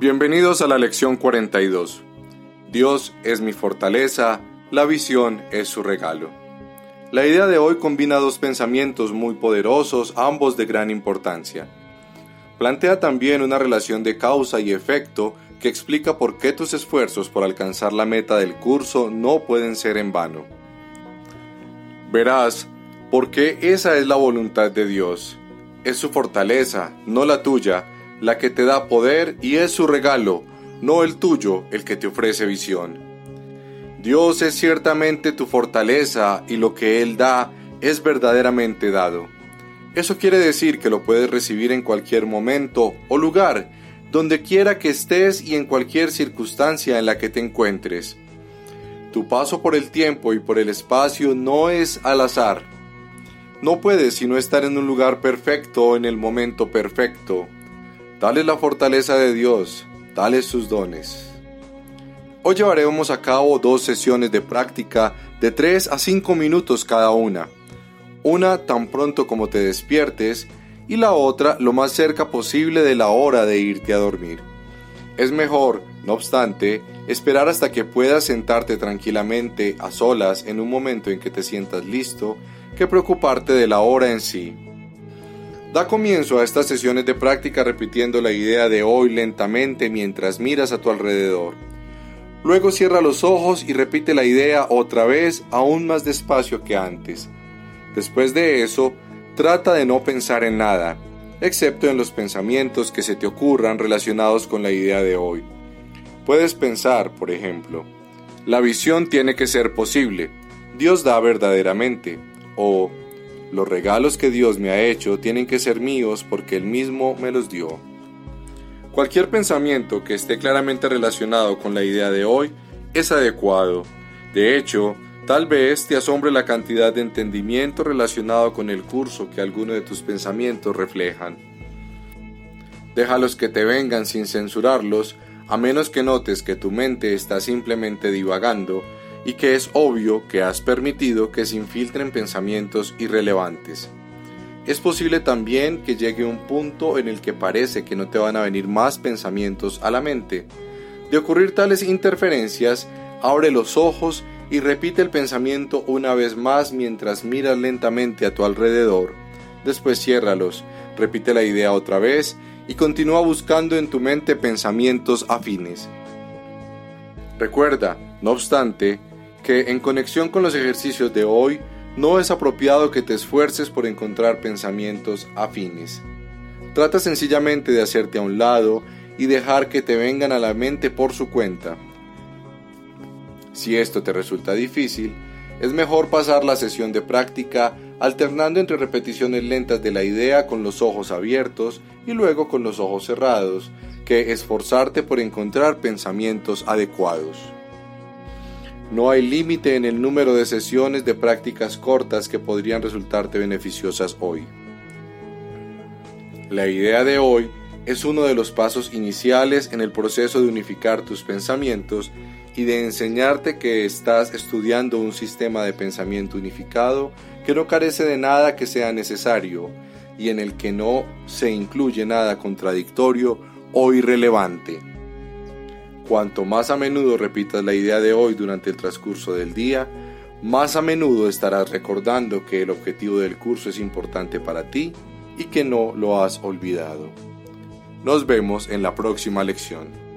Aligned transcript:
Bienvenidos 0.00 0.62
a 0.62 0.68
la 0.68 0.78
lección 0.78 1.16
42. 1.16 2.04
Dios 2.70 3.16
es 3.24 3.40
mi 3.40 3.52
fortaleza, 3.52 4.40
la 4.70 4.84
visión 4.84 5.42
es 5.50 5.66
su 5.66 5.82
regalo. 5.82 6.30
La 7.10 7.26
idea 7.26 7.48
de 7.48 7.58
hoy 7.58 7.78
combina 7.78 8.14
dos 8.18 8.38
pensamientos 8.38 9.10
muy 9.10 9.34
poderosos, 9.34 10.12
ambos 10.16 10.56
de 10.56 10.66
gran 10.66 10.92
importancia. 10.92 11.66
Plantea 12.58 13.00
también 13.00 13.42
una 13.42 13.58
relación 13.58 14.04
de 14.04 14.16
causa 14.16 14.60
y 14.60 14.70
efecto 14.70 15.34
que 15.58 15.68
explica 15.68 16.16
por 16.16 16.38
qué 16.38 16.52
tus 16.52 16.74
esfuerzos 16.74 17.28
por 17.28 17.42
alcanzar 17.42 17.92
la 17.92 18.06
meta 18.06 18.36
del 18.36 18.54
curso 18.54 19.10
no 19.10 19.40
pueden 19.48 19.74
ser 19.74 19.96
en 19.96 20.12
vano. 20.12 20.44
Verás, 22.12 22.68
porque 23.10 23.58
esa 23.62 23.98
es 23.98 24.06
la 24.06 24.14
voluntad 24.14 24.70
de 24.70 24.86
Dios. 24.86 25.40
Es 25.82 25.96
su 25.96 26.10
fortaleza, 26.10 26.92
no 27.04 27.24
la 27.24 27.42
tuya, 27.42 27.97
la 28.20 28.38
que 28.38 28.50
te 28.50 28.64
da 28.64 28.88
poder 28.88 29.36
y 29.40 29.56
es 29.56 29.72
su 29.72 29.86
regalo, 29.86 30.44
no 30.80 31.02
el 31.02 31.16
tuyo 31.16 31.64
el 31.70 31.84
que 31.84 31.96
te 31.96 32.06
ofrece 32.06 32.46
visión. 32.46 32.98
Dios 34.02 34.42
es 34.42 34.54
ciertamente 34.54 35.32
tu 35.32 35.46
fortaleza 35.46 36.44
y 36.48 36.56
lo 36.56 36.74
que 36.74 37.02
Él 37.02 37.16
da 37.16 37.52
es 37.80 38.02
verdaderamente 38.02 38.90
dado. 38.90 39.26
Eso 39.94 40.18
quiere 40.18 40.38
decir 40.38 40.78
que 40.78 40.90
lo 40.90 41.02
puedes 41.02 41.28
recibir 41.28 41.72
en 41.72 41.82
cualquier 41.82 42.26
momento 42.26 42.94
o 43.08 43.18
lugar, 43.18 43.70
donde 44.12 44.42
quiera 44.42 44.78
que 44.78 44.90
estés 44.90 45.42
y 45.42 45.56
en 45.56 45.66
cualquier 45.66 46.10
circunstancia 46.10 46.98
en 46.98 47.06
la 47.06 47.18
que 47.18 47.28
te 47.28 47.40
encuentres. 47.40 48.16
Tu 49.12 49.26
paso 49.26 49.62
por 49.62 49.74
el 49.74 49.90
tiempo 49.90 50.32
y 50.32 50.38
por 50.38 50.58
el 50.58 50.68
espacio 50.68 51.34
no 51.34 51.70
es 51.70 52.00
al 52.04 52.20
azar. 52.20 52.62
No 53.60 53.80
puedes 53.80 54.14
sino 54.14 54.36
estar 54.36 54.64
en 54.64 54.78
un 54.78 54.86
lugar 54.86 55.20
perfecto 55.20 55.96
en 55.96 56.04
el 56.04 56.16
momento 56.16 56.70
perfecto. 56.70 57.48
Tal 58.20 58.36
es 58.36 58.44
la 58.44 58.56
fortaleza 58.56 59.16
de 59.16 59.32
Dios, 59.32 59.86
tales 60.16 60.44
sus 60.44 60.68
dones. 60.68 61.30
Hoy 62.42 62.56
llevaremos 62.56 63.10
a 63.10 63.20
cabo 63.20 63.60
dos 63.60 63.82
sesiones 63.82 64.32
de 64.32 64.40
práctica 64.40 65.14
de 65.40 65.52
3 65.52 65.86
a 65.86 66.00
5 66.00 66.34
minutos 66.34 66.84
cada 66.84 67.12
una. 67.12 67.48
Una 68.24 68.58
tan 68.58 68.88
pronto 68.88 69.28
como 69.28 69.48
te 69.48 69.58
despiertes 69.58 70.48
y 70.88 70.96
la 70.96 71.12
otra 71.12 71.58
lo 71.60 71.72
más 71.72 71.92
cerca 71.92 72.28
posible 72.28 72.82
de 72.82 72.96
la 72.96 73.06
hora 73.06 73.46
de 73.46 73.58
irte 73.58 73.94
a 73.94 73.98
dormir. 73.98 74.40
Es 75.16 75.30
mejor, 75.30 75.84
no 76.04 76.14
obstante, 76.14 76.82
esperar 77.06 77.48
hasta 77.48 77.70
que 77.70 77.84
puedas 77.84 78.24
sentarte 78.24 78.78
tranquilamente 78.78 79.76
a 79.78 79.92
solas 79.92 80.44
en 80.44 80.58
un 80.58 80.68
momento 80.68 81.10
en 81.10 81.20
que 81.20 81.30
te 81.30 81.44
sientas 81.44 81.84
listo 81.84 82.36
que 82.76 82.88
preocuparte 82.88 83.52
de 83.52 83.68
la 83.68 83.78
hora 83.78 84.10
en 84.10 84.20
sí. 84.20 84.67
Da 85.72 85.86
comienzo 85.86 86.38
a 86.38 86.44
estas 86.44 86.66
sesiones 86.66 87.04
de 87.04 87.14
práctica 87.14 87.62
repitiendo 87.62 88.22
la 88.22 88.32
idea 88.32 88.70
de 88.70 88.82
hoy 88.82 89.10
lentamente 89.10 89.90
mientras 89.90 90.40
miras 90.40 90.72
a 90.72 90.80
tu 90.80 90.90
alrededor. 90.90 91.54
Luego 92.42 92.70
cierra 92.70 93.02
los 93.02 93.22
ojos 93.22 93.64
y 93.68 93.74
repite 93.74 94.14
la 94.14 94.24
idea 94.24 94.66
otra 94.70 95.04
vez 95.04 95.44
aún 95.50 95.86
más 95.86 96.04
despacio 96.04 96.64
que 96.64 96.74
antes. 96.74 97.28
Después 97.94 98.32
de 98.32 98.62
eso, 98.62 98.94
trata 99.34 99.74
de 99.74 99.84
no 99.84 100.02
pensar 100.04 100.42
en 100.42 100.56
nada, 100.56 100.96
excepto 101.42 101.88
en 101.88 101.98
los 101.98 102.12
pensamientos 102.12 102.90
que 102.90 103.02
se 103.02 103.16
te 103.16 103.26
ocurran 103.26 103.78
relacionados 103.78 104.46
con 104.46 104.62
la 104.62 104.70
idea 104.70 105.02
de 105.02 105.16
hoy. 105.16 105.44
Puedes 106.24 106.54
pensar, 106.54 107.10
por 107.10 107.30
ejemplo, 107.30 107.84
la 108.46 108.60
visión 108.60 109.08
tiene 109.08 109.34
que 109.34 109.46
ser 109.46 109.74
posible, 109.74 110.30
Dios 110.78 111.04
da 111.04 111.20
verdaderamente, 111.20 112.18
o 112.56 112.90
los 113.52 113.66
regalos 113.66 114.18
que 114.18 114.30
Dios 114.30 114.58
me 114.58 114.70
ha 114.70 114.82
hecho 114.82 115.18
tienen 115.18 115.46
que 115.46 115.58
ser 115.58 115.80
míos 115.80 116.24
porque 116.28 116.56
Él 116.56 116.64
mismo 116.64 117.16
me 117.16 117.30
los 117.30 117.48
dio. 117.48 117.78
Cualquier 118.92 119.28
pensamiento 119.28 120.02
que 120.02 120.14
esté 120.14 120.38
claramente 120.38 120.88
relacionado 120.88 121.58
con 121.58 121.74
la 121.74 121.84
idea 121.84 122.10
de 122.10 122.24
hoy 122.24 122.52
es 122.94 123.12
adecuado. 123.12 123.84
De 124.34 124.56
hecho, 124.56 124.96
tal 125.26 125.46
vez 125.46 125.86
te 125.86 125.96
asombre 125.96 126.30
la 126.30 126.44
cantidad 126.44 126.92
de 126.92 127.02
entendimiento 127.02 127.84
relacionado 127.84 128.52
con 128.52 128.70
el 128.70 128.82
curso 128.82 129.30
que 129.30 129.40
algunos 129.40 129.74
de 129.74 129.82
tus 129.82 130.02
pensamientos 130.02 130.74
reflejan. 130.74 131.38
Déjalos 132.94 133.36
que 133.36 133.48
te 133.48 133.64
vengan 133.64 134.04
sin 134.06 134.26
censurarlos, 134.26 135.16
a 135.46 135.56
menos 135.56 135.90
que 135.90 136.02
notes 136.02 136.42
que 136.42 136.56
tu 136.56 136.70
mente 136.70 137.14
está 137.14 137.40
simplemente 137.40 138.10
divagando 138.10 138.82
y 139.24 139.34
que 139.34 139.54
es 139.54 139.70
obvio 139.72 140.26
que 140.28 140.42
has 140.42 140.60
permitido 140.60 141.32
que 141.32 141.46
se 141.46 141.56
infiltren 141.56 142.10
pensamientos 142.10 142.94
irrelevantes. 142.98 143.90
Es 144.66 144.80
posible 144.80 145.20
también 145.20 145.82
que 145.82 145.96
llegue 145.96 146.24
un 146.24 146.46
punto 146.46 146.98
en 146.98 147.08
el 147.08 147.20
que 147.20 147.32
parece 147.32 147.84
que 147.84 147.96
no 147.96 148.08
te 148.08 148.18
van 148.18 148.36
a 148.36 148.42
venir 148.42 148.68
más 148.68 148.98
pensamientos 148.98 149.80
a 149.82 149.90
la 149.90 150.00
mente. 150.00 150.46
De 151.10 151.16
ocurrir 151.16 151.54
tales 151.54 151.82
interferencias, 151.82 152.86
abre 153.22 153.50
los 153.50 153.76
ojos 153.78 154.24
y 154.50 154.60
repite 154.60 155.02
el 155.02 155.10
pensamiento 155.10 155.84
una 155.86 156.14
vez 156.14 156.36
más 156.36 156.72
mientras 156.72 157.24
miras 157.24 157.56
lentamente 157.56 158.26
a 158.26 158.34
tu 158.34 158.44
alrededor. 158.44 159.14
Después 159.64 160.00
ciérralos, 160.00 160.64
repite 160.96 161.32
la 161.32 161.42
idea 161.42 161.72
otra 161.72 161.98
vez 161.98 162.36
y 162.66 162.74
continúa 162.74 163.20
buscando 163.20 163.76
en 163.76 163.88
tu 163.88 164.00
mente 164.00 164.36
pensamientos 164.36 165.24
afines. 165.28 165.88
Recuerda, 167.38 167.96
no 168.20 168.32
obstante, 168.32 169.00
que 169.42 169.70
en 169.70 169.80
conexión 169.80 170.28
con 170.28 170.42
los 170.42 170.54
ejercicios 170.54 171.12
de 171.14 171.24
hoy, 171.24 171.60
no 171.96 172.20
es 172.20 172.30
apropiado 172.30 172.90
que 172.90 173.02
te 173.02 173.14
esfuerces 173.14 173.70
por 173.70 173.86
encontrar 173.86 174.40
pensamientos 174.40 175.26
afines. 175.34 176.00
Trata 176.74 177.00
sencillamente 177.00 177.72
de 177.72 177.82
hacerte 177.82 178.18
a 178.18 178.22
un 178.22 178.38
lado 178.38 178.82
y 179.18 179.26
dejar 179.26 179.68
que 179.68 179.82
te 179.82 179.96
vengan 179.96 180.30
a 180.30 180.38
la 180.38 180.54
mente 180.54 180.90
por 180.90 181.12
su 181.12 181.28
cuenta. 181.28 181.76
Si 183.52 183.76
esto 183.76 184.04
te 184.04 184.12
resulta 184.12 184.52
difícil, 184.52 185.12
es 185.60 185.72
mejor 185.72 186.08
pasar 186.08 186.44
la 186.44 186.54
sesión 186.54 186.92
de 186.92 187.02
práctica 187.02 187.76
alternando 187.98 188.60
entre 188.60 188.76
repeticiones 188.76 189.42
lentas 189.42 189.82
de 189.82 189.90
la 189.90 190.04
idea 190.04 190.46
con 190.46 190.62
los 190.62 190.82
ojos 190.82 191.10
abiertos 191.10 191.80
y 192.06 192.12
luego 192.12 192.48
con 192.48 192.62
los 192.62 192.78
ojos 192.78 193.06
cerrados, 193.06 193.72
que 194.04 194.30
esforzarte 194.30 195.02
por 195.02 195.18
encontrar 195.18 195.78
pensamientos 195.78 196.64
adecuados. 196.68 197.52
No 198.90 199.10
hay 199.10 199.20
límite 199.20 199.76
en 199.76 199.84
el 199.84 200.00
número 200.00 200.34
de 200.34 200.46
sesiones 200.46 201.04
de 201.04 201.14
prácticas 201.14 201.76
cortas 201.76 202.28
que 202.28 202.38
podrían 202.38 202.80
resultarte 202.80 203.38
beneficiosas 203.38 204.16
hoy. 204.18 204.46
La 206.48 206.68
idea 206.68 207.04
de 207.04 207.18
hoy 207.18 207.50
es 207.84 208.06
uno 208.06 208.22
de 208.22 208.34
los 208.34 208.50
pasos 208.50 208.94
iniciales 208.94 209.70
en 209.72 209.82
el 209.82 209.92
proceso 209.92 210.40
de 210.40 210.48
unificar 210.48 211.02
tus 211.02 211.22
pensamientos 211.22 212.10
y 212.56 212.64
de 212.64 212.84
enseñarte 212.84 213.58
que 213.58 213.84
estás 213.84 214.32
estudiando 214.32 214.98
un 214.98 215.12
sistema 215.12 215.64
de 215.64 215.74
pensamiento 215.74 216.38
unificado 216.38 217.12
que 217.44 217.54
no 217.54 217.66
carece 217.66 218.04
de 218.04 218.16
nada 218.16 218.56
que 218.56 218.66
sea 218.66 218.92
necesario 218.92 219.70
y 220.18 220.30
en 220.30 220.38
el 220.38 220.54
que 220.54 220.72
no 220.72 221.04
se 221.26 221.50
incluye 221.50 222.06
nada 222.06 222.38
contradictorio 222.38 223.38
o 223.72 223.92
irrelevante. 223.92 224.80
Cuanto 226.08 226.46
más 226.46 226.70
a 226.70 226.78
menudo 226.78 227.18
repitas 227.18 227.62
la 227.62 227.74
idea 227.74 228.00
de 228.00 228.14
hoy 228.14 228.32
durante 228.32 228.70
el 228.70 228.76
transcurso 228.76 229.34
del 229.34 229.52
día, 229.52 229.86
más 230.42 230.74
a 230.74 230.80
menudo 230.80 231.28
estarás 231.28 231.68
recordando 231.68 232.46
que 232.46 232.62
el 232.62 232.70
objetivo 232.70 233.18
del 233.18 233.36
curso 233.36 233.68
es 233.68 233.78
importante 233.78 234.40
para 234.40 234.70
ti 234.70 234.94
y 235.36 235.44
que 235.44 235.64
no 235.64 235.92
lo 235.94 236.22
has 236.22 236.40
olvidado. 236.42 237.10
Nos 238.04 238.26
vemos 238.26 238.70
en 238.70 238.82
la 238.82 238.94
próxima 238.94 239.44
lección. 239.44 240.07